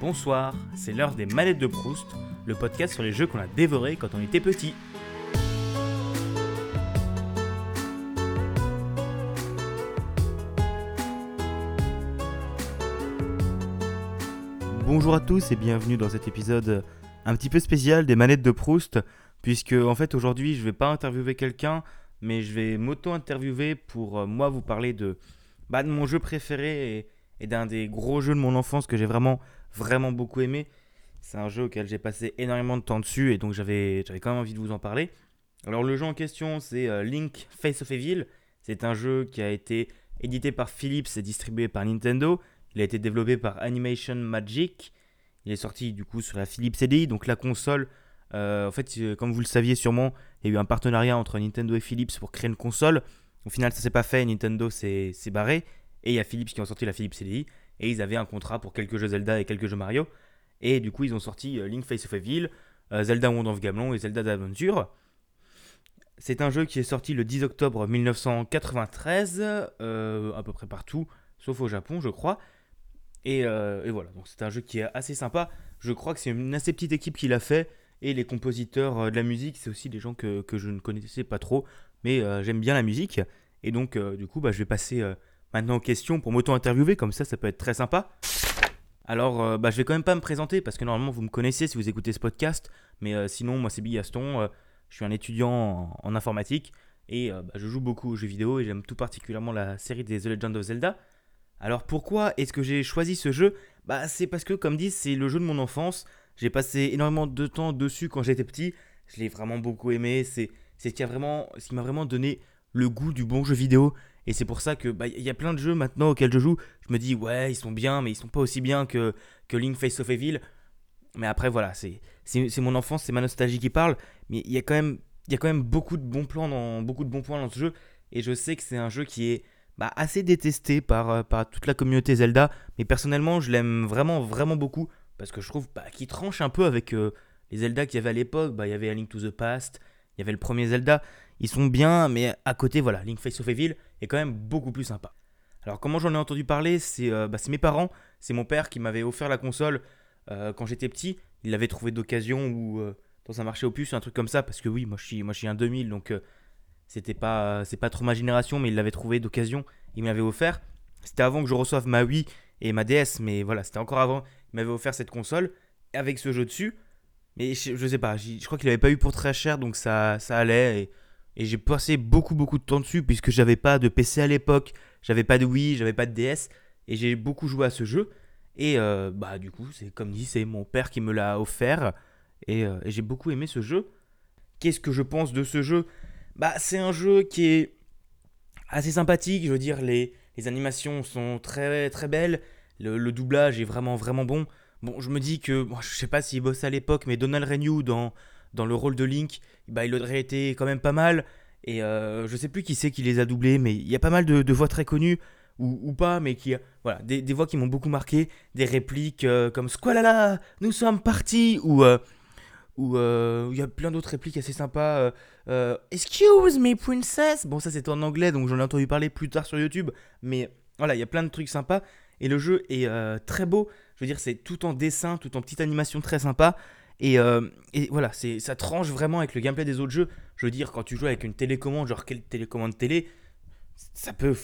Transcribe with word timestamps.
Bonsoir, 0.00 0.54
c'est 0.76 0.92
l'heure 0.92 1.16
des 1.16 1.26
manettes 1.26 1.58
de 1.58 1.66
Proust, 1.66 2.06
le 2.46 2.54
podcast 2.54 2.94
sur 2.94 3.02
les 3.02 3.10
jeux 3.10 3.26
qu'on 3.26 3.40
a 3.40 3.48
dévorés 3.48 3.96
quand 3.96 4.14
on 4.14 4.22
était 4.22 4.38
petit. 4.38 4.72
Bonjour 14.86 15.16
à 15.16 15.20
tous 15.20 15.50
et 15.50 15.56
bienvenue 15.56 15.96
dans 15.96 16.10
cet 16.10 16.28
épisode 16.28 16.84
un 17.24 17.34
petit 17.34 17.50
peu 17.50 17.58
spécial 17.58 18.06
des 18.06 18.14
manettes 18.14 18.42
de 18.42 18.52
Proust, 18.52 19.00
puisque 19.42 19.72
en 19.72 19.96
fait 19.96 20.14
aujourd'hui 20.14 20.54
je 20.54 20.62
vais 20.62 20.72
pas 20.72 20.92
interviewer 20.92 21.34
quelqu'un, 21.34 21.82
mais 22.20 22.42
je 22.42 22.54
vais 22.54 22.78
m'auto-interviewer 22.78 23.74
pour 23.74 24.20
euh, 24.20 24.26
moi 24.26 24.48
vous 24.48 24.62
parler 24.62 24.92
de, 24.92 25.18
bah, 25.70 25.82
mon 25.82 26.06
jeu 26.06 26.20
préféré 26.20 27.08
et 27.40 27.46
d'un 27.48 27.66
des 27.66 27.88
gros 27.88 28.20
jeux 28.20 28.34
de 28.34 28.40
mon 28.40 28.54
enfance 28.54 28.86
que 28.86 28.96
j'ai 28.96 29.06
vraiment 29.06 29.40
vraiment 29.74 30.12
beaucoup 30.12 30.40
aimé. 30.40 30.66
C'est 31.20 31.38
un 31.38 31.48
jeu 31.48 31.64
auquel 31.64 31.86
j'ai 31.86 31.98
passé 31.98 32.34
énormément 32.38 32.76
de 32.76 32.82
temps 32.82 33.00
dessus 33.00 33.32
et 33.32 33.38
donc 33.38 33.52
j'avais 33.52 34.04
quand 34.20 34.30
même 34.30 34.40
envie 34.40 34.54
de 34.54 34.58
vous 34.58 34.72
en 34.72 34.78
parler. 34.78 35.10
Alors 35.66 35.82
le 35.82 35.96
jeu 35.96 36.06
en 36.06 36.14
question 36.14 36.60
c'est 36.60 36.88
euh, 36.88 37.02
Link 37.02 37.48
Face 37.50 37.82
of 37.82 37.90
Evil. 37.90 38.26
C'est 38.62 38.84
un 38.84 38.94
jeu 38.94 39.28
qui 39.30 39.42
a 39.42 39.50
été 39.50 39.88
édité 40.20 40.52
par 40.52 40.70
Philips 40.70 41.08
et 41.16 41.22
distribué 41.22 41.68
par 41.68 41.84
Nintendo. 41.84 42.40
Il 42.74 42.80
a 42.80 42.84
été 42.84 42.98
développé 42.98 43.36
par 43.36 43.60
Animation 43.62 44.14
Magic. 44.14 44.92
Il 45.44 45.52
est 45.52 45.56
sorti 45.56 45.92
du 45.92 46.04
coup 46.04 46.20
sur 46.20 46.38
la 46.38 46.46
Philips 46.46 46.76
CDI, 46.76 47.06
donc 47.06 47.26
la 47.26 47.36
console. 47.36 47.88
Euh, 48.34 48.68
en 48.68 48.72
fait, 48.72 48.94
euh, 48.98 49.16
comme 49.16 49.32
vous 49.32 49.40
le 49.40 49.46
saviez 49.46 49.74
sûrement, 49.74 50.12
il 50.42 50.48
y 50.48 50.50
a 50.50 50.54
eu 50.54 50.58
un 50.58 50.66
partenariat 50.66 51.16
entre 51.16 51.38
Nintendo 51.38 51.74
et 51.74 51.80
Philips 51.80 52.18
pour 52.18 52.30
créer 52.30 52.48
une 52.48 52.56
console. 52.56 53.02
Au 53.46 53.50
final, 53.50 53.72
ça 53.72 53.80
s'est 53.80 53.90
pas 53.90 54.02
fait. 54.02 54.24
Nintendo 54.24 54.68
s'est 54.68 55.12
barré. 55.30 55.64
Et 56.04 56.12
il 56.12 56.14
y 56.14 56.20
a 56.20 56.24
Philips 56.24 56.48
qui 56.48 56.60
ont 56.60 56.66
sorti 56.66 56.84
la 56.84 56.92
Philips 56.92 57.14
CDI 57.14 57.46
et 57.80 57.90
ils 57.90 58.02
avaient 58.02 58.16
un 58.16 58.24
contrat 58.24 58.60
pour 58.60 58.72
quelques 58.72 58.96
jeux 58.96 59.08
Zelda 59.08 59.40
et 59.40 59.44
quelques 59.44 59.66
jeux 59.66 59.76
Mario. 59.76 60.06
Et 60.60 60.80
du 60.80 60.90
coup, 60.90 61.04
ils 61.04 61.14
ont 61.14 61.20
sorti 61.20 61.58
euh, 61.58 61.68
Link 61.68 61.84
Face 61.84 62.04
of 62.04 62.12
Evil, 62.12 62.48
euh, 62.92 63.04
Zelda 63.04 63.30
Wand 63.30 63.46
of 63.46 63.60
Gamelon 63.60 63.94
et 63.94 63.98
Zelda 63.98 64.22
d'Aventure. 64.22 64.88
C'est 66.18 66.40
un 66.40 66.50
jeu 66.50 66.64
qui 66.64 66.80
est 66.80 66.84
sorti 66.84 67.14
le 67.14 67.24
10 67.24 67.44
octobre 67.44 67.86
1993, 67.86 69.40
euh, 69.80 70.32
à 70.34 70.42
peu 70.42 70.52
près 70.52 70.66
partout, 70.66 71.06
sauf 71.38 71.60
au 71.60 71.68
Japon, 71.68 72.00
je 72.00 72.08
crois. 72.08 72.38
Et, 73.24 73.42
voilà, 73.42 74.10
donc 74.14 74.26
c'est 74.26 74.42
un 74.42 74.50
jeu 74.50 74.62
qui 74.62 74.80
est 74.80 74.88
assez 74.94 75.14
sympa. 75.14 75.50
Je 75.80 75.92
crois 75.92 76.14
que 76.14 76.20
c'est 76.20 76.30
une 76.30 76.54
assez 76.54 76.72
petite 76.72 76.92
équipe 76.92 77.16
qui 77.16 77.28
l'a 77.28 77.40
fait. 77.40 77.70
Et 78.00 78.14
les 78.14 78.24
compositeurs 78.24 79.10
de 79.10 79.16
la 79.16 79.22
musique, 79.22 79.58
c'est 79.58 79.70
aussi 79.70 79.88
des 79.90 80.00
gens 80.00 80.14
que, 80.14 80.44
je 80.50 80.70
ne 80.70 80.80
connaissais 80.80 81.24
pas 81.24 81.38
trop. 81.38 81.66
Mais 82.04 82.20
j'aime 82.42 82.58
bien 82.58 82.74
la 82.74 82.82
musique. 82.82 83.20
Et 83.62 83.70
donc, 83.70 83.98
du 83.98 84.26
coup, 84.26 84.40
bah, 84.40 84.50
je 84.50 84.58
vais 84.58 84.64
passer 84.64 85.04
maintenant 85.52 85.76
aux 85.76 85.80
questions 85.80 86.20
pour 86.20 86.32
m'auto-interviewer, 86.32 86.96
comme 86.96 87.12
ça, 87.12 87.24
ça 87.24 87.36
peut 87.36 87.46
être 87.46 87.58
très 87.58 87.74
sympa. 87.74 88.08
Alors, 89.04 89.42
euh, 89.42 89.58
bah, 89.58 89.70
je 89.70 89.78
vais 89.78 89.84
quand 89.84 89.94
même 89.94 90.02
pas 90.02 90.14
me 90.14 90.20
présenter 90.20 90.60
parce 90.60 90.76
que 90.76 90.84
normalement 90.84 91.10
vous 91.10 91.22
me 91.22 91.28
connaissez 91.28 91.66
si 91.66 91.78
vous 91.78 91.88
écoutez 91.88 92.12
ce 92.12 92.18
podcast, 92.18 92.70
mais 93.00 93.14
euh, 93.14 93.26
sinon, 93.26 93.56
moi 93.58 93.70
c'est 93.70 93.80
Bigaston, 93.80 94.40
euh, 94.40 94.48
je 94.90 94.96
suis 94.96 95.04
un 95.04 95.10
étudiant 95.10 95.96
en, 96.02 96.14
informatique. 96.14 96.72
Et 97.10 97.30
bah, 97.30 97.52
je 97.54 97.66
joue 97.66 97.80
beaucoup 97.80 98.10
aux 98.10 98.16
jeux 98.16 98.26
vidéo 98.26 98.60
et 98.60 98.64
j'aime 98.64 98.82
tout 98.82 98.94
particulièrement 98.94 99.50
la 99.50 99.78
série 99.78 100.04
des 100.04 100.20
The 100.20 100.26
Legend 100.26 100.54
of 100.54 100.62
Zelda. 100.62 100.98
Alors 101.58 101.84
pourquoi 101.84 102.34
est-ce 102.36 102.52
que 102.52 102.62
j'ai 102.62 102.82
choisi 102.82 103.16
ce 103.16 103.32
jeu? 103.32 103.54
Bah 103.86 104.08
c'est 104.08 104.26
parce 104.26 104.44
que 104.44 104.52
comme 104.52 104.76
dit 104.76 104.90
c'est 104.90 105.14
le 105.14 105.26
jeu 105.30 105.38
de 105.38 105.44
mon 105.44 105.58
enfance, 105.58 106.04
j'ai 106.36 106.50
passé 106.50 106.90
énormément 106.92 107.26
de 107.26 107.46
temps 107.46 107.72
dessus 107.72 108.10
quand 108.10 108.22
j'étais 108.22 108.44
petit, 108.44 108.74
je 109.06 109.20
l'ai 109.20 109.30
vraiment 109.30 109.58
beaucoup 109.58 109.90
aimé, 109.90 110.22
c'est 110.22 110.50
ce 110.76 110.88
qui 110.90 111.02
vraiment, 111.02 111.48
ce 111.56 111.68
qui 111.68 111.74
m'a 111.74 111.82
vraiment 111.82 112.04
donné 112.04 112.40
le 112.72 112.90
goût 112.90 113.14
du 113.14 113.24
bon 113.24 113.42
jeu 113.42 113.54
vidéo 113.54 113.94
et 114.28 114.34
c'est 114.34 114.44
pour 114.44 114.60
ça 114.60 114.76
que 114.76 114.90
bah, 114.90 115.06
il 115.06 115.22
y 115.22 115.30
a 115.30 115.34
plein 115.34 115.54
de 115.54 115.58
jeux 115.58 115.74
maintenant 115.74 116.10
auxquels 116.10 116.30
je 116.30 116.38
joue. 116.38 116.58
Je 116.86 116.92
me 116.92 116.98
dis 116.98 117.14
ouais 117.14 117.50
ils 117.50 117.54
sont 117.54 117.72
bien 117.72 118.02
mais 118.02 118.10
ils 118.10 118.14
sont 118.14 118.28
pas 118.28 118.40
aussi 118.40 118.60
bien 118.60 118.84
que, 118.84 119.14
que 119.48 119.56
Link 119.56 119.74
Face 119.74 120.00
of 120.00 120.10
Evil. 120.10 120.38
Mais 121.16 121.26
après 121.26 121.48
voilà 121.48 121.72
c'est 121.72 122.02
c'est 122.26 122.60
mon 122.60 122.74
enfance, 122.74 123.04
c'est 123.04 123.12
ma 123.12 123.22
nostalgie 123.22 123.58
qui 123.58 123.70
parle. 123.70 123.96
Mais 124.28 124.42
il 124.44 124.52
y 124.52 124.58
a 124.58 124.62
quand 124.62 124.74
même 124.74 124.98
il 125.28 125.32
y 125.32 125.34
a 125.34 125.38
quand 125.38 125.48
même 125.48 125.62
beaucoup 125.62 125.96
de 125.96 126.02
bons 126.02 126.26
plans 126.26 126.46
dans 126.46 126.82
beaucoup 126.82 127.04
de 127.04 127.08
bons 127.08 127.22
points 127.22 127.40
dans 127.40 127.48
ce 127.48 127.58
jeu. 127.58 127.72
Et 128.12 128.20
je 128.20 128.34
sais 128.34 128.54
que 128.54 128.62
c'est 128.62 128.76
un 128.76 128.90
jeu 128.90 129.04
qui 129.04 129.30
est 129.30 129.44
bah, 129.78 129.90
assez 129.96 130.22
détesté 130.22 130.82
par, 130.82 131.08
euh, 131.08 131.22
par 131.22 131.48
toute 131.48 131.66
la 131.66 131.72
communauté 131.72 132.14
Zelda. 132.16 132.50
Mais 132.76 132.84
personnellement 132.84 133.40
je 133.40 133.50
l'aime 133.50 133.86
vraiment 133.86 134.20
vraiment 134.20 134.56
beaucoup 134.56 134.90
parce 135.16 135.32
que 135.32 135.40
je 135.40 135.48
trouve 135.48 135.68
bah, 135.74 135.86
qu'il 135.90 136.06
tranche 136.06 136.42
un 136.42 136.50
peu 136.50 136.66
avec 136.66 136.92
euh, 136.92 137.12
les 137.50 137.58
Zelda 137.58 137.86
qu'il 137.86 137.96
y 137.96 138.00
avait 138.00 138.10
à 138.10 138.12
l'époque. 138.12 138.54
Bah, 138.54 138.66
il 138.66 138.70
y 138.72 138.74
avait 138.74 138.90
A 138.90 138.94
Link 138.94 139.08
to 139.08 139.20
the 139.20 139.30
Past, 139.30 139.80
il 140.18 140.20
y 140.20 140.22
avait 140.22 140.32
le 140.32 140.38
premier 140.38 140.66
Zelda 140.66 141.02
ils 141.40 141.48
sont 141.48 141.66
bien, 141.66 142.08
mais 142.08 142.34
à 142.44 142.54
côté, 142.54 142.80
voilà, 142.80 143.02
Link 143.04 143.20
Face 143.20 143.40
of 143.40 143.48
Evil 143.48 143.76
est 144.00 144.06
quand 144.06 144.16
même 144.16 144.32
beaucoup 144.32 144.72
plus 144.72 144.84
sympa. 144.84 145.14
Alors 145.62 145.80
comment 145.80 145.98
j'en 145.98 146.14
ai 146.14 146.16
entendu 146.16 146.44
parler 146.44 146.78
euh, 147.00 147.28
bah, 147.28 147.38
C'est 147.38 147.50
mes 147.50 147.58
parents, 147.58 147.90
c'est 148.20 148.32
mon 148.32 148.44
père 148.44 148.68
qui 148.68 148.80
m'avait 148.80 149.02
offert 149.02 149.28
la 149.28 149.38
console 149.38 149.82
euh, 150.30 150.52
quand 150.52 150.66
j'étais 150.66 150.88
petit. 150.88 151.18
Il 151.44 151.50
l'avait 151.50 151.68
trouvé 151.68 151.90
d'occasion 151.90 152.48
ou 152.48 152.80
euh, 152.80 152.96
dans 153.26 153.40
un 153.40 153.44
marché 153.44 153.66
aux 153.66 153.70
puces, 153.70 153.92
un 153.92 154.00
truc 154.00 154.14
comme 154.14 154.28
ça, 154.28 154.42
parce 154.42 154.60
que 154.60 154.68
oui, 154.68 154.86
moi 154.86 154.96
je 154.98 155.06
suis, 155.06 155.22
moi, 155.22 155.32
je 155.32 155.38
suis 155.38 155.48
un 155.48 155.54
2000, 155.54 155.88
donc 155.88 156.12
c'était 156.86 157.14
pas, 157.14 157.64
c'est 157.64 157.76
pas 157.76 157.90
trop 157.90 158.04
ma 158.04 158.14
génération, 158.14 158.58
mais 158.58 158.68
il 158.68 158.74
l'avait 158.74 158.90
trouvé 158.90 159.20
d'occasion, 159.20 159.64
il 159.94 160.04
m'avait 160.04 160.20
offert. 160.20 160.60
C'était 161.04 161.22
avant 161.22 161.42
que 161.42 161.48
je 161.48 161.54
reçoive 161.54 161.86
ma 161.86 162.02
Wii 162.02 162.24
et 162.60 162.72
ma 162.72 162.84
DS, 162.84 163.20
mais 163.20 163.42
voilà, 163.42 163.62
c'était 163.62 163.78
encore 163.78 163.98
avant. 163.98 164.24
Il 164.52 164.56
m'avait 164.56 164.70
offert 164.70 164.94
cette 164.94 165.10
console 165.10 165.52
avec 165.92 166.18
ce 166.18 166.32
jeu 166.32 166.44
dessus. 166.44 166.76
Mais 167.38 167.54
je, 167.54 167.86
sais 167.86 167.98
pas, 167.98 168.16
je 168.16 168.44
crois 168.44 168.58
qu'il 168.58 168.66
n'avait 168.66 168.78
pas 168.78 168.90
eu 168.90 168.96
pour 168.96 169.12
très 169.12 169.32
cher, 169.32 169.58
donc 169.58 169.76
ça, 169.76 170.18
ça 170.18 170.38
allait. 170.38 170.90
Et 171.36 171.44
j'ai 171.44 171.56
passé 171.56 171.96
beaucoup 171.96 172.34
beaucoup 172.34 172.58
de 172.58 172.64
temps 172.64 172.80
dessus 172.80 173.04
puisque 173.04 173.30
j'avais 173.30 173.54
pas 173.54 173.78
de 173.78 173.88
PC 173.88 174.20
à 174.20 174.26
l'époque, 174.26 174.72
j'avais 175.02 175.22
pas 175.22 175.38
de 175.38 175.44
Wii, 175.44 175.76
j'avais 175.76 175.92
pas 175.92 176.04
de 176.04 176.12
DS 176.12 176.48
et 176.88 176.96
j'ai 176.96 177.14
beaucoup 177.14 177.46
joué 177.46 177.66
à 177.66 177.70
ce 177.70 177.84
jeu. 177.84 178.10
Et 178.56 178.76
euh, 178.76 179.12
bah 179.14 179.38
du 179.38 179.52
coup, 179.52 179.68
c'est 179.72 179.94
comme 179.94 180.10
dit, 180.10 180.24
c'est 180.24 180.44
mon 180.44 180.64
père 180.64 180.90
qui 180.90 181.00
me 181.00 181.12
l'a 181.12 181.38
offert 181.38 181.92
et, 182.48 182.64
euh, 182.64 182.80
j'ai 182.86 183.02
beaucoup 183.02 183.30
aimé 183.30 183.46
ce 183.46 183.60
jeu. 183.60 183.86
Qu'est-ce 184.58 184.80
que 184.80 184.90
je 184.90 185.02
pense 185.02 185.32
de 185.32 185.44
ce 185.44 185.62
jeu? 185.62 185.86
Bah 186.34 186.54
c'est 186.58 186.78
un 186.78 186.90
jeu 186.90 187.22
qui 187.22 187.46
est 187.46 187.76
assez 188.68 188.92
sympathique, 188.92 189.44
je 189.44 189.52
veux 189.52 189.58
dire 189.58 189.80
les 189.80 190.12
animations 190.46 191.04
sont 191.04 191.38
très 191.40 191.88
très 191.90 192.08
belles, 192.08 192.40
le, 192.80 193.12
doublage 193.12 193.60
est 193.60 193.64
vraiment 193.64 193.94
vraiment 193.94 194.24
bon. 194.24 194.46
Bon, 194.82 195.00
je 195.00 195.10
me 195.10 195.18
dis 195.18 195.40
que, 195.40 195.62
bon, 195.62 195.80
je 195.80 195.94
sais 195.94 196.06
pas 196.06 196.22
s'il 196.22 196.40
bossait 196.40 196.66
à 196.66 196.70
l'époque, 196.70 197.06
mais 197.06 197.16
Donald 197.16 197.48
Renew 197.48 197.82
dans, 197.82 198.14
dans 198.54 198.66
le 198.66 198.74
rôle 198.74 198.94
de 198.94 199.04
Link, 199.04 199.40
bah, 199.66 199.84
il 199.84 199.94
aurait 199.94 200.20
été 200.20 200.50
quand 200.50 200.66
même 200.66 200.80
pas 200.80 200.92
mal. 200.92 201.24
Et 201.64 201.82
euh, 201.82 202.28
je 202.28 202.36
sais 202.36 202.48
plus 202.48 202.62
qui 202.62 202.74
c'est 202.74 202.90
qui 202.90 203.02
les 203.02 203.18
a 203.18 203.24
doublés, 203.24 203.58
mais 203.58 203.74
il 203.74 203.88
y 203.88 203.96
a 203.96 203.98
pas 203.98 204.10
mal 204.10 204.24
de, 204.24 204.52
voix 204.52 204.68
très 204.68 204.84
connues, 204.84 205.18
ou, 205.58 205.92
pas, 205.92 206.20
mais 206.20 206.36
qui. 206.36 206.54
Voilà, 206.84 207.02
des, 207.02 207.32
voix 207.32 207.46
qui 207.46 207.56
m'ont 207.56 207.66
beaucoup 207.66 207.88
marqué, 207.88 208.28
des 208.54 208.64
répliques 208.64 209.24
euh, 209.24 209.50
comme 209.50 209.68
Squalala, 209.68 210.40
nous 210.60 210.72
sommes 210.72 211.00
partis, 211.00 211.58
ou. 211.62 211.84
Euh, 211.84 211.98
ou 212.76 212.96
il 212.96 213.58
y 213.58 213.60
a 213.60 213.66
plein 213.66 213.90
d'autres 213.90 214.10
répliques 214.10 214.36
assez 214.36 214.52
sympas. 214.52 215.10
Excuse 215.90 216.60
me, 216.60 216.76
princess. 216.76 217.44
Bon, 217.44 217.58
ça 217.58 217.72
c'était 217.72 217.88
en 217.88 218.02
anglais, 218.02 218.30
donc 218.30 218.46
j'en 218.46 218.56
ai 218.60 218.62
entendu 218.62 218.86
parler 218.86 219.10
plus 219.10 219.28
tard 219.28 219.46
sur 219.46 219.58
YouTube. 219.58 219.90
Mais 220.22 220.48
voilà, 220.78 220.94
il 220.94 221.00
y 221.00 221.02
a 221.02 221.06
plein 221.06 221.24
de 221.24 221.28
trucs 221.28 221.48
sympas. 221.48 221.82
Et 222.20 222.28
le 222.28 222.38
jeu 222.38 222.62
est 222.68 222.88
très 223.26 223.46
beau. 223.46 223.68
Je 223.98 224.04
veux 224.04 224.06
dire, 224.06 224.20
c'est 224.20 224.36
tout 224.36 224.64
en 224.64 224.74
dessin, 224.74 225.16
tout 225.16 225.36
en 225.36 225.42
petite 225.42 225.60
animation 225.60 226.00
très 226.00 226.20
sympa. 226.20 226.56
Euh, 227.02 227.50
et, 227.72 227.88
voilà, 227.90 228.12
c'est, 228.12 228.38
ça 228.38 228.54
tranche 228.54 228.88
vraiment 228.90 229.18
avec 229.18 229.34
le 229.34 229.40
gameplay 229.40 229.64
des 229.64 229.80
autres 229.80 229.90
jeux. 229.90 230.08
Je 230.36 230.46
veux 230.46 230.52
dire, 230.52 230.70
quand 230.70 230.84
tu 230.84 230.96
joues 230.96 231.06
avec 231.06 231.24
une 231.24 231.34
télécommande, 231.34 231.88
genre 231.88 232.04
quelle 232.04 232.22
télécommande 232.22 232.78
télé, 232.78 233.08
ça 233.94 234.12
peut 234.12 234.36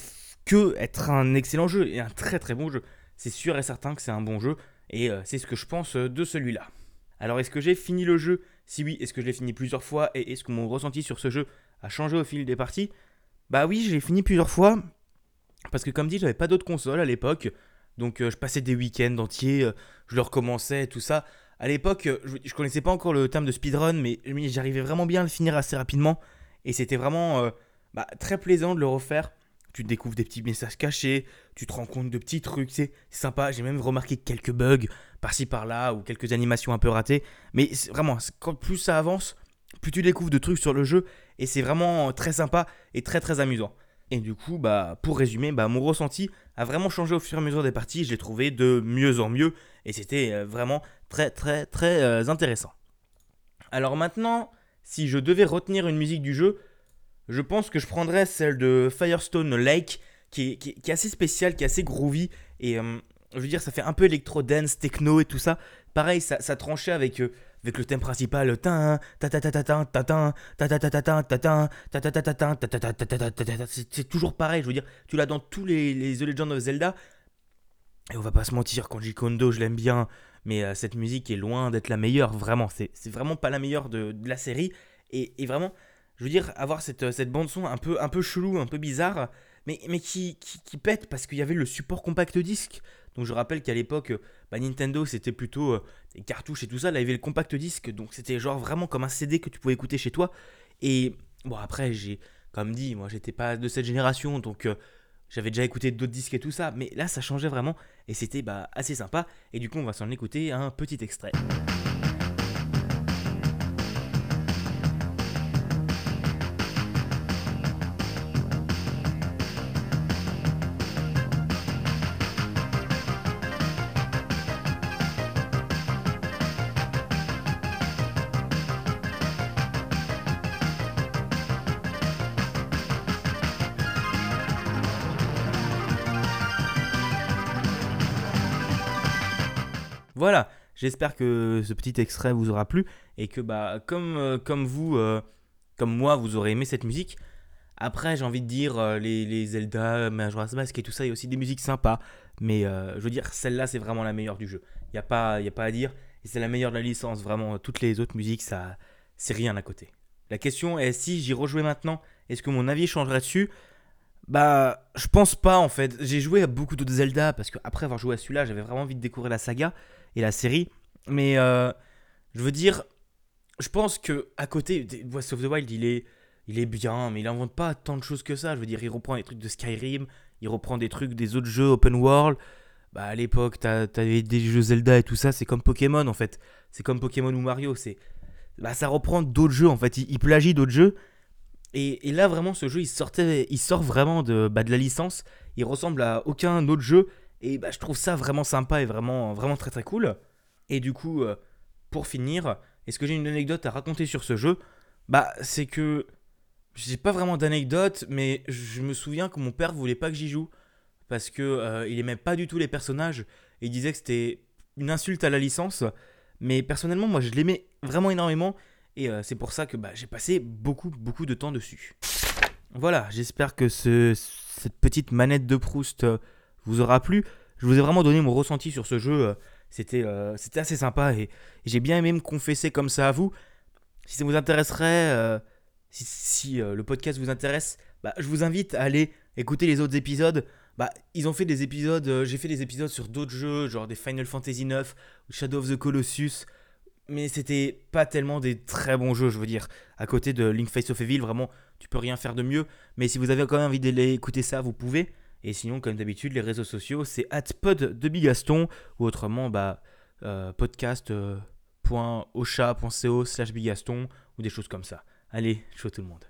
que 0.45 0.75
être 0.77 1.09
un 1.11 1.37
excellent 1.37 1.69
jeu 1.69 1.87
et 1.87 2.01
un 2.01 2.11
très 2.11 2.41
très 2.41 2.57
bon 2.57 2.69
jeu. 2.69 2.83
C'est 3.17 3.31
sûr 3.31 3.57
et 3.57 3.63
certain 3.63 3.95
que 3.95 4.03
c'est 4.03 4.11
un 4.11 4.21
bon 4.21 4.41
jeu 4.41 4.57
et 4.91 5.09
euh, 5.09 5.21
c'est 5.25 5.39
ce 5.39 5.47
que 5.47 5.55
je 5.55 5.67
pense 5.67 5.95
euh, 5.95 6.09
de 6.09 6.25
celui-là. 6.25 6.69
Alors 7.21 7.39
est-ce 7.39 7.51
que 7.51 7.61
j'ai 7.61 7.77
fini 7.77 8.05
le 8.05 8.19
jeu? 8.19 8.43
Si 8.67 8.83
oui, 8.83 8.97
est-ce 9.01 9.15
que 9.15 9.21
je 9.21 9.27
l'ai 9.27 9.33
fini 9.33 9.53
plusieurs 9.53 9.85
fois 9.85 10.11
et 10.15 10.33
est-ce 10.33 10.43
que 10.43 10.51
mon 10.51 10.69
ressenti 10.69 11.05
sur 11.05 11.21
ce 11.21 11.31
jeu 11.31 11.47
a 11.81 11.89
changé 11.89 12.17
au 12.17 12.25
fil 12.25 12.45
des 12.45 12.57
parties? 12.57 12.91
Bah 13.51 13.67
oui, 13.67 13.85
je 13.87 13.95
l'ai 13.95 14.01
fini 14.01 14.23
plusieurs 14.23 14.51
fois 14.51 14.83
parce 15.71 15.85
que 15.85 15.91
comme 15.91 16.09
dit, 16.09 16.19
j'avais 16.19 16.35
pas 16.35 16.49
d'autres 16.49 16.67
consoles 16.67 17.01
à 17.01 17.05
l'époque. 17.05 17.51
Donc 17.99 18.17
je 18.21 18.37
passais 18.37 18.61
des 18.61 18.75
week-ends 18.75 19.17
entiers, 19.19 19.71
je 20.09 20.15
le 20.17 20.21
recommençais, 20.21 20.87
tout 20.87 21.01
ça 21.01 21.25
à 21.59 21.69
l'époque, 21.69 22.03
je, 22.25 22.37
je, 22.45 22.55
connaissais 22.55 22.81
pas 22.81 22.91
encore 22.91 23.13
le 23.13 23.29
terme 23.29 23.45
de 23.45 23.53
speedrun, 23.53 23.93
mais 23.95 24.21
j'arrivais 24.49 24.81
vraiment 24.81 25.07
bien 25.07 25.21
à 25.21 25.23
le 25.23 25.29
finir 25.29 25.57
assez 25.57 25.77
rapidement. 25.77 26.21
Et 26.65 26.73
c'était 26.73 26.97
vraiment 26.97 27.45
euh, 27.45 27.51
bah, 27.95 28.07
très 28.19 28.39
plaisant 28.39 28.75
de 28.75 28.81
le 28.81 28.87
refaire. 28.87 29.33
Tu 29.73 29.83
découvres 29.83 30.15
des 30.15 30.25
petits 30.25 30.43
messages 30.43 30.77
cachés, 30.77 31.27
tu 31.57 31.67
te 31.67 31.73
rends 31.73 31.87
compte 31.87 32.09
de 32.09 32.19
petits 32.19 32.41
trucs, 32.41 32.71
c'est 32.71 32.93
sympa. 33.11 33.51
J'ai 33.51 33.63
même 33.63 33.81
remarqué 33.81 34.17
quelques 34.17 34.53
bugs 34.53 34.87
par-ci 35.21 35.47
par-là 35.47 35.93
ou 35.93 36.03
quelques 36.03 36.33
animations 36.33 36.73
un 36.73 36.79
peu 36.79 36.89
ratées. 36.89 37.25
Mais 37.55 37.71
vraiment, 37.91 38.19
quand 38.39 38.55
plus 38.55 38.79
ça 38.79 38.99
avance, 38.99 39.35
plus 39.81 39.91
tu 39.91 40.03
découvres 40.03 40.31
de 40.31 40.39
trucs 40.39 40.59
sur 40.59 40.73
le 40.73 40.85
jeu. 40.85 41.07
Et 41.39 41.47
c'est 41.47 41.63
vraiment 41.63 42.13
très 42.13 42.33
sympa 42.33 42.67
et 42.95 43.03
très 43.03 43.21
très 43.21 43.41
amusant. 43.41 43.75
Et 44.11 44.21
du 44.21 44.35
coup, 44.35 44.59
bah, 44.59 44.99
pour 45.03 45.19
résumer, 45.19 45.53
bah, 45.53 45.69
mon 45.69 45.81
ressenti 45.81 46.31
a 46.57 46.65
vraiment 46.65 46.91
changé 46.91 47.15
au 47.15 47.21
fur 47.21 47.39
et 47.39 47.41
à 47.41 47.45
mesure 47.45 47.63
des 47.63 47.73
parties. 47.73 48.05
Je 48.05 48.11
l'ai 48.11 48.19
trouvé 48.19 48.51
de 48.51 48.83
mieux 48.85 49.21
en 49.21 49.29
mieux. 49.29 49.55
Et 49.85 49.93
c'était 49.93 50.33
euh, 50.33 50.45
vraiment 50.45 50.83
très 51.09 51.31
très 51.31 51.67
très 51.67 52.03
euh, 52.03 52.29
intéressant. 52.29 52.73
Alors 53.73 53.97
maintenant, 53.97 54.51
si 54.83 55.09
je 55.09 55.19
devais 55.19 55.45
retenir 55.45 55.89
une 55.89 55.97
musique 55.97 56.23
du 56.23 56.35
jeu, 56.35 56.61
je 57.29 57.41
pense 57.41 57.71
que 57.71 57.79
je 57.79 57.87
prendrais 57.87 58.27
celle 58.27 58.59
de 58.59 58.89
Firestone 58.97 59.57
Lake, 59.57 60.01
qui 60.31 60.59
est, 60.65 60.91
assez 60.91 61.09
spéciale, 61.09 61.57
qui 61.57 61.65
est 61.65 61.67
assez 61.67 61.85
groovy. 61.85 62.31
Et, 62.61 62.79
euh, 62.79 62.99
je 63.35 63.41
veux 63.41 63.49
dire, 63.49 63.61
ça 63.61 63.73
fait 63.73 63.83
un 63.83 63.93
peu 63.93 64.05
électro-dance, 64.05 64.79
techno 64.79 65.21
et 65.21 65.25
tout 65.25 65.39
ça. 65.39 65.59
Pareil, 65.95 66.21
ça, 66.21 66.57
tranchait 66.57 66.91
avec, 66.91 67.21
euh, 67.21 67.33
avec 67.63 67.79
le 67.79 67.85
thème 67.85 68.01
principal. 68.01 68.59
C'est 73.69 74.09
toujours 74.09 74.35
pareil, 74.35 74.63
je 74.63 74.67
veux 74.67 74.73
dire, 74.73 74.85
tu 75.07 75.17
l'as 75.17 75.27
dans 75.27 75.39
tous 75.39 75.65
les, 75.65 76.17
The 76.19 76.23
Legend 76.23 76.51
of 76.51 76.59
Zelda. 76.59 76.97
Et 78.13 78.17
on 78.17 78.21
va 78.21 78.33
pas 78.33 78.43
se 78.43 78.55
mentir, 78.55 78.89
Koji 78.89 79.15
Kondo, 79.15 79.53
je 79.53 79.61
l'aime 79.61 79.77
bien, 79.77 80.09
mais 80.45 80.75
cette 80.75 80.97
musique 80.97 81.31
est 81.31 81.37
loin 81.37 81.71
d'être 81.71 81.89
la 81.89 81.97
meilleure, 81.97 82.37
vraiment. 82.37 82.69
C'est 82.69 83.11
vraiment 83.11 83.37
pas 83.37 83.49
la 83.49 83.61
meilleure 83.61 83.89
de, 83.89 84.11
de 84.11 84.29
la 84.29 84.37
série. 84.37 84.73
Et, 85.11 85.41
et, 85.41 85.47
vraiment, 85.47 85.73
je 86.17 86.25
veux 86.25 86.31
dire, 86.31 86.53
avoir 86.57 86.83
cette, 86.83 87.13
cette 87.13 87.31
bande-son 87.31 87.67
un 87.67 87.77
peu, 87.77 88.03
un 88.03 88.09
peu 88.09 88.21
chelou, 88.21 88.59
un 88.59 88.67
peu 88.67 88.79
bizarre, 88.79 89.31
mais, 89.67 89.81
mais 89.89 90.01
qui, 90.01 90.37
qui, 90.41 90.61
qui 90.61 90.77
pète 90.77 91.09
parce 91.09 91.27
qu'il 91.29 91.39
y 91.39 91.43
avait 91.43 91.55
le 91.55 91.67
support 91.67 92.03
compact 92.03 92.37
disque. 92.37 92.83
Donc 93.15 93.27
je 93.27 93.33
rappelle 93.33 93.63
qu'à 93.63 93.75
l'époque, 93.75 94.13
bah, 94.51 94.59
Nintendo 94.59 95.05
c'était 95.05 95.33
plutôt 95.33 95.75
euh, 95.75 95.85
des 96.15 96.23
cartouches 96.23 96.65
et 96.65 96.67
tout 96.67 96.79
ça. 96.79 96.91
Là 96.91 97.01
il 97.01 97.03
y 97.03 97.07
avait 97.07 97.13
le 97.13 97.19
compact 97.19 97.55
disque, 97.55 97.91
donc 97.91 98.15
c'était 98.15 98.39
genre 98.39 98.59
vraiment 98.59 98.87
comme 98.87 99.05
un 99.05 99.09
CD 99.09 99.39
que 99.39 99.51
tu 99.51 99.59
pouvais 99.59 99.75
écouter 99.75 99.99
chez 99.99 100.11
toi. 100.11 100.31
Et 100.83 101.15
bon 101.45 101.57
après 101.57 101.93
j'ai, 101.93 102.19
comme 102.53 102.75
dit, 102.75 102.95
moi 102.95 103.09
j'étais 103.09 103.33
pas 103.33 103.57
de 103.57 103.69
cette 103.69 103.85
génération, 103.85 104.39
donc 104.39 104.67
euh, 104.67 104.75
j'avais 105.29 105.51
déjà 105.51 105.65
écouté 105.65 105.91
d'autres 105.91 106.13
disques 106.13 106.35
et 106.35 106.41
tout 106.41 106.51
ça. 106.51 106.73
Mais 106.73 106.91
là 106.97 107.09
ça 107.09 107.21
changeait 107.21 107.49
vraiment 107.49 107.77
et 108.09 108.15
c'était 108.15 108.43
bah, 108.43 108.69
assez 108.73 108.97
sympa. 108.97 109.27
Et 109.53 109.59
du 109.59 109.69
coup 109.69 109.79
on 109.79 109.85
va 109.85 109.93
s'en 109.93 110.11
écouter 110.11 110.53
un 110.53 110.71
petit 110.71 110.99
extrait. 111.01 111.33
Voilà, 140.25 140.49
j'espère 140.75 141.17
que 141.17 141.61
ce 141.67 141.75
petit 141.75 142.01
extrait 142.01 142.33
vous 142.33 142.49
aura 142.49 142.65
plu 142.65 142.87
et 143.19 143.29
que 143.29 143.43
bah 143.43 143.79
comme, 143.87 144.17
euh, 144.17 144.39
vous, 144.65 144.97
euh, 144.97 145.21
comme 145.77 145.95
moi, 145.95 146.17
vous 146.17 146.35
aurez 146.37 146.53
aimé 146.53 146.65
cette 146.65 146.85
musique. 146.85 147.19
Après, 147.77 148.17
j'ai 148.17 148.25
envie 148.25 148.41
de 148.41 148.47
dire 148.47 148.79
euh, 148.79 148.99
les, 148.99 149.27
les, 149.27 149.45
Zelda, 149.45 150.09
Majora's 150.09 150.55
Mask 150.55 150.79
et 150.79 150.83
tout 150.83 150.93
ça, 150.93 151.05
il 151.05 151.09
y 151.09 151.11
a 151.11 151.13
aussi 151.13 151.29
des 151.29 151.37
musiques 151.37 151.61
sympas. 151.61 151.99
Mais 152.41 152.63
je 152.63 153.01
veux 153.01 153.11
dire, 153.11 153.27
celle-là, 153.35 153.67
c'est 153.67 153.79
vraiment 153.79 154.03
la 154.03 154.15
meilleure 154.15 154.39
du 154.39 154.49
jeu. 154.49 154.63
Il 154.85 154.95
n'y 154.95 154.99
a, 154.99 155.03
pas, 155.03 155.35
a 155.35 155.51
pas 155.51 155.65
à 155.65 155.71
dire. 155.71 155.93
Et 156.25 156.29
c'est 156.29 156.41
la 156.41 156.49
meilleure 156.49 156.71
de 156.71 156.79
la 156.79 156.83
licence. 156.83 157.23
Vraiment, 157.23 157.59
toutes 157.59 157.83
les 157.83 158.01
autres 158.01 158.17
musiques, 158.17 158.41
ça, 158.41 158.79
c'est 159.19 159.35
rien 159.35 159.59
à 159.59 159.63
côté. 159.63 159.93
La 160.31 160.39
question 160.39 160.79
est 160.79 160.93
si 160.93 161.21
j'y 161.21 161.35
rejouais 161.35 161.63
maintenant, 161.63 162.01
est-ce 162.31 162.43
que 162.43 162.49
mon 162.49 162.67
avis 162.67 162.87
changerait 162.87 163.19
dessus? 163.19 163.51
Bah, 164.27 164.89
je 164.95 165.07
pense 165.07 165.35
pas 165.35 165.59
en 165.59 165.69
fait. 165.69 165.97
J'ai 166.01 166.23
joué 166.23 166.41
à 166.41 166.47
beaucoup 166.47 166.77
d'autres 166.77 166.95
Zelda 166.95 167.35
parce 167.35 167.51
qu'après 167.51 167.85
avoir 167.85 167.99
joué 167.99 168.15
à 168.15 168.17
celui-là, 168.17 168.47
j'avais 168.47 168.63
vraiment 168.63 168.81
envie 168.81 168.95
de 168.95 169.03
découvrir 169.03 169.29
la 169.29 169.37
saga 169.37 169.75
et 170.17 170.21
la 170.21 170.33
série. 170.33 170.69
Mais 171.07 171.39
euh, 171.39 171.73
je 172.35 172.43
veux 172.43 172.53
dire, 172.53 172.83
je 173.59 173.69
pense 173.69 173.99
que 173.99 174.29
à 174.37 174.47
côté, 174.47 174.87
Breath 175.05 175.33
of 175.33 175.43
the 175.43 175.47
Wild, 175.47 175.71
il 175.71 175.85
est, 175.85 176.05
il 176.49 176.59
est 176.59 176.67
bien, 176.67 177.11
mais 177.11 177.21
il 177.21 177.27
invente 177.27 177.53
pas 177.53 177.75
tant 177.75 177.97
de 177.97 178.03
choses 178.03 178.23
que 178.23 178.37
ça. 178.37 178.55
Je 178.55 178.61
veux 178.61 178.67
dire, 178.67 178.83
il 178.83 178.91
reprend 178.91 179.17
des 179.17 179.23
trucs 179.23 179.39
de 179.39 179.49
Skyrim, 179.49 180.07
il 180.41 180.49
reprend 180.49 180.79
des 180.79 180.89
trucs 180.89 181.15
des 181.15 181.37
autres 181.37 181.47
jeux 181.47 181.67
open 181.67 181.95
world. 181.95 182.39
Bah, 182.93 183.05
à 183.05 183.15
l'époque, 183.15 183.59
t'avais 183.59 184.23
des 184.23 184.41
jeux 184.41 184.63
Zelda 184.63 184.99
et 184.99 185.03
tout 185.03 185.17
ça, 185.17 185.33
c'est 185.33 185.45
comme 185.45 185.63
Pokémon 185.63 186.07
en 186.07 186.13
fait. 186.13 186.39
C'est 186.71 186.85
comme 186.85 187.01
Pokémon 187.01 187.35
ou 187.35 187.41
Mario. 187.41 187.75
C'est, 187.75 187.97
bah, 188.59 188.75
ça 188.75 188.89
reprend 188.89 189.23
d'autres 189.23 189.53
jeux 189.53 189.69
en 189.69 189.77
fait. 189.77 189.97
Il, 189.97 190.19
plagie 190.19 190.55
d'autres 190.55 190.73
jeux. 190.73 190.95
Et, 191.73 192.09
et, 192.09 192.13
là, 192.13 192.29
vraiment, 192.29 192.55
ce 192.55 192.69
jeu, 192.69 192.81
il, 192.81 192.87
sortait, 192.87 193.49
il 193.51 193.59
sort 193.59 193.83
vraiment 193.83 194.23
de, 194.23 194.47
bah, 194.47 194.63
de 194.63 194.71
la 194.71 194.77
licence. 194.77 195.25
Il 195.57 195.65
ressemble 195.65 196.03
à 196.03 196.23
aucun 196.27 196.69
autre 196.69 196.83
jeu. 196.83 197.09
Et 197.45 197.59
bah, 197.59 197.71
je 197.71 197.79
trouve 197.79 197.97
ça 197.97 198.17
vraiment 198.17 198.43
sympa 198.43 198.81
et 198.81 198.87
vraiment, 198.87 199.35
très 199.59 199.71
très 199.71 199.83
cool. 199.83 200.17
Et 200.71 200.81
du 200.81 200.95
coup, 200.95 201.23
euh, 201.23 201.37
pour 201.91 202.07
finir, 202.07 202.57
est-ce 202.87 202.99
que 202.99 203.07
j'ai 203.07 203.15
une 203.15 203.27
anecdote 203.27 203.67
à 203.67 203.71
raconter 203.71 204.07
sur 204.07 204.25
ce 204.25 204.35
jeu? 204.35 204.59
Bah, 205.11 205.31
c'est 205.43 205.67
que 205.67 206.07
j'ai 206.75 206.97
pas 206.97 207.13
vraiment 207.13 207.37
d'anecdote, 207.37 208.07
mais 208.09 208.45
je 208.49 208.81
me 208.81 208.95
souviens 208.95 209.29
que 209.29 209.39
mon 209.41 209.53
père 209.53 209.75
voulait 209.75 209.95
pas 209.95 210.09
que 210.09 210.17
j'y 210.17 210.31
joue 210.31 210.49
parce 211.09 211.29
que 211.29 211.43
euh, 211.43 211.87
il 211.87 211.99
aimait 211.99 212.17
pas 212.17 212.35
du 212.35 212.49
tout 212.49 212.57
les 212.57 212.67
personnages 212.67 213.21
et 213.61 213.67
il 213.67 213.71
disait 213.71 213.93
que 213.93 213.99
c'était 213.99 214.41
une 214.79 214.91
insulte 214.91 215.23
à 215.23 215.29
la 215.29 215.39
licence. 215.39 215.85
Mais 216.41 216.63
personnellement, 216.63 217.09
moi, 217.09 217.21
je 217.21 217.31
l'aimais 217.31 217.67
vraiment 217.83 218.11
énormément 218.11 218.57
et 218.97 219.11
euh, 219.11 219.23
c'est 219.23 219.35
pour 219.35 219.53
ça 219.53 219.67
que 219.67 219.77
bah, 219.77 219.91
j'ai 219.93 220.07
passé 220.07 220.39
beaucoup 220.39 220.89
beaucoup 220.89 221.27
de 221.27 221.35
temps 221.35 221.53
dessus. 221.53 221.95
Voilà, 222.73 223.07
j'espère 223.11 223.55
que 223.55 223.69
ce, 223.69 224.15
cette 224.15 224.79
petite 224.81 225.13
manette 225.13 225.47
de 225.47 225.57
Proust 225.57 226.07
vous 226.65 226.81
aura 226.81 227.01
plu. 227.01 227.25
Je 227.59 227.67
vous 227.67 227.79
ai 227.79 227.81
vraiment 227.81 228.03
donné 228.03 228.21
mon 228.21 228.35
ressenti 228.35 228.71
sur 228.71 228.87
ce 228.87 228.99
jeu. 228.99 229.29
Euh, 229.29 229.35
c'était 229.71 230.03
euh, 230.05 230.37
assez 230.57 230.77
sympa 230.77 231.15
et, 231.15 231.31
j'ai 231.65 231.81
bien 231.81 231.99
aimé 231.99 232.13
me 232.13 232.21
confesser 232.21 232.71
comme 232.71 232.89
ça 232.89 233.09
à 233.09 233.13
vous. 233.13 233.33
Si 234.07 234.17
ça 234.17 234.25
vous 234.25 234.37
intéresserait, 234.37 235.11
euh, 235.13 235.39
si, 235.91 236.57
le 236.57 236.83
podcast 236.83 237.19
vous 237.19 237.31
intéresse, 237.31 237.79
bah, 238.03 238.13
je 238.19 238.27
vous 238.27 238.45
invite 238.45 238.75
à 238.75 238.83
aller 238.83 239.13
écouter 239.37 239.67
les 239.67 239.81
autres 239.81 239.97
épisodes. 239.97 240.45
Bah, 240.77 240.91
ils 241.15 241.27
ont 241.27 241.33
fait 241.33 241.47
des 241.47 241.63
épisodes, 241.63 242.25
j'ai 242.25 242.37
fait 242.37 242.49
des 242.49 242.61
épisodes 242.61 242.89
sur 242.89 243.09
d'autres 243.09 243.31
jeux, 243.31 243.69
genre 243.69 243.87
des 243.87 243.95
Final 243.95 244.27
Fantasy 244.27 244.65
9 244.65 244.95
ou 245.31 245.33
Shadow 245.33 245.59
of 245.59 245.71
the 245.71 245.77
Colossus. 245.77 246.45
Mais 247.09 247.29
c'était 247.29 247.87
pas 247.93 248.07
tellement 248.07 248.41
des 248.41 248.59
très 248.59 248.97
bons 248.97 249.15
jeux, 249.15 249.31
je 249.31 249.39
veux 249.39 249.47
dire. 249.47 249.69
À 249.97 250.07
côté 250.07 250.33
de 250.33 250.45
Link 250.45 250.69
Face 250.69 250.91
of 250.91 251.01
Evil, 251.01 251.19
vraiment, 251.19 251.51
tu 251.79 251.89
peux 251.89 251.99
rien 251.99 252.17
faire 252.17 252.35
de 252.35 252.43
mieux. 252.43 252.67
Mais 252.97 253.09
si 253.09 253.19
vous 253.19 253.31
avez 253.31 253.47
quand 253.47 253.57
même 253.57 253.67
envie 253.67 253.81
d'aller 253.81 254.13
écouter 254.13 254.43
ça, 254.43 254.61
vous 254.61 254.73
pouvez. 254.73 255.13
Et 255.45 255.53
sinon, 255.53 255.81
comme 255.81 255.95
d'habitude, 255.97 256.33
les 256.33 256.41
réseaux 256.41 256.65
sociaux, 256.65 257.05
c'est 257.05 257.29
pod 257.61 257.79
de 257.79 258.09
Bigaston 258.09 258.67
ou 258.99 259.05
autrement 259.05 259.51
bah, 259.51 259.83
euh, 260.23 260.55
podcast.ocha.co 260.55 263.25
slash 263.27 263.53
Bigaston 263.53 264.09
ou 264.39 264.43
des 264.43 264.49
choses 264.49 264.69
comme 264.69 264.85
ça. 264.85 265.05
Allez, 265.31 265.63
chaud 265.77 265.91
tout 265.91 266.01
le 266.01 266.09
monde. 266.09 266.25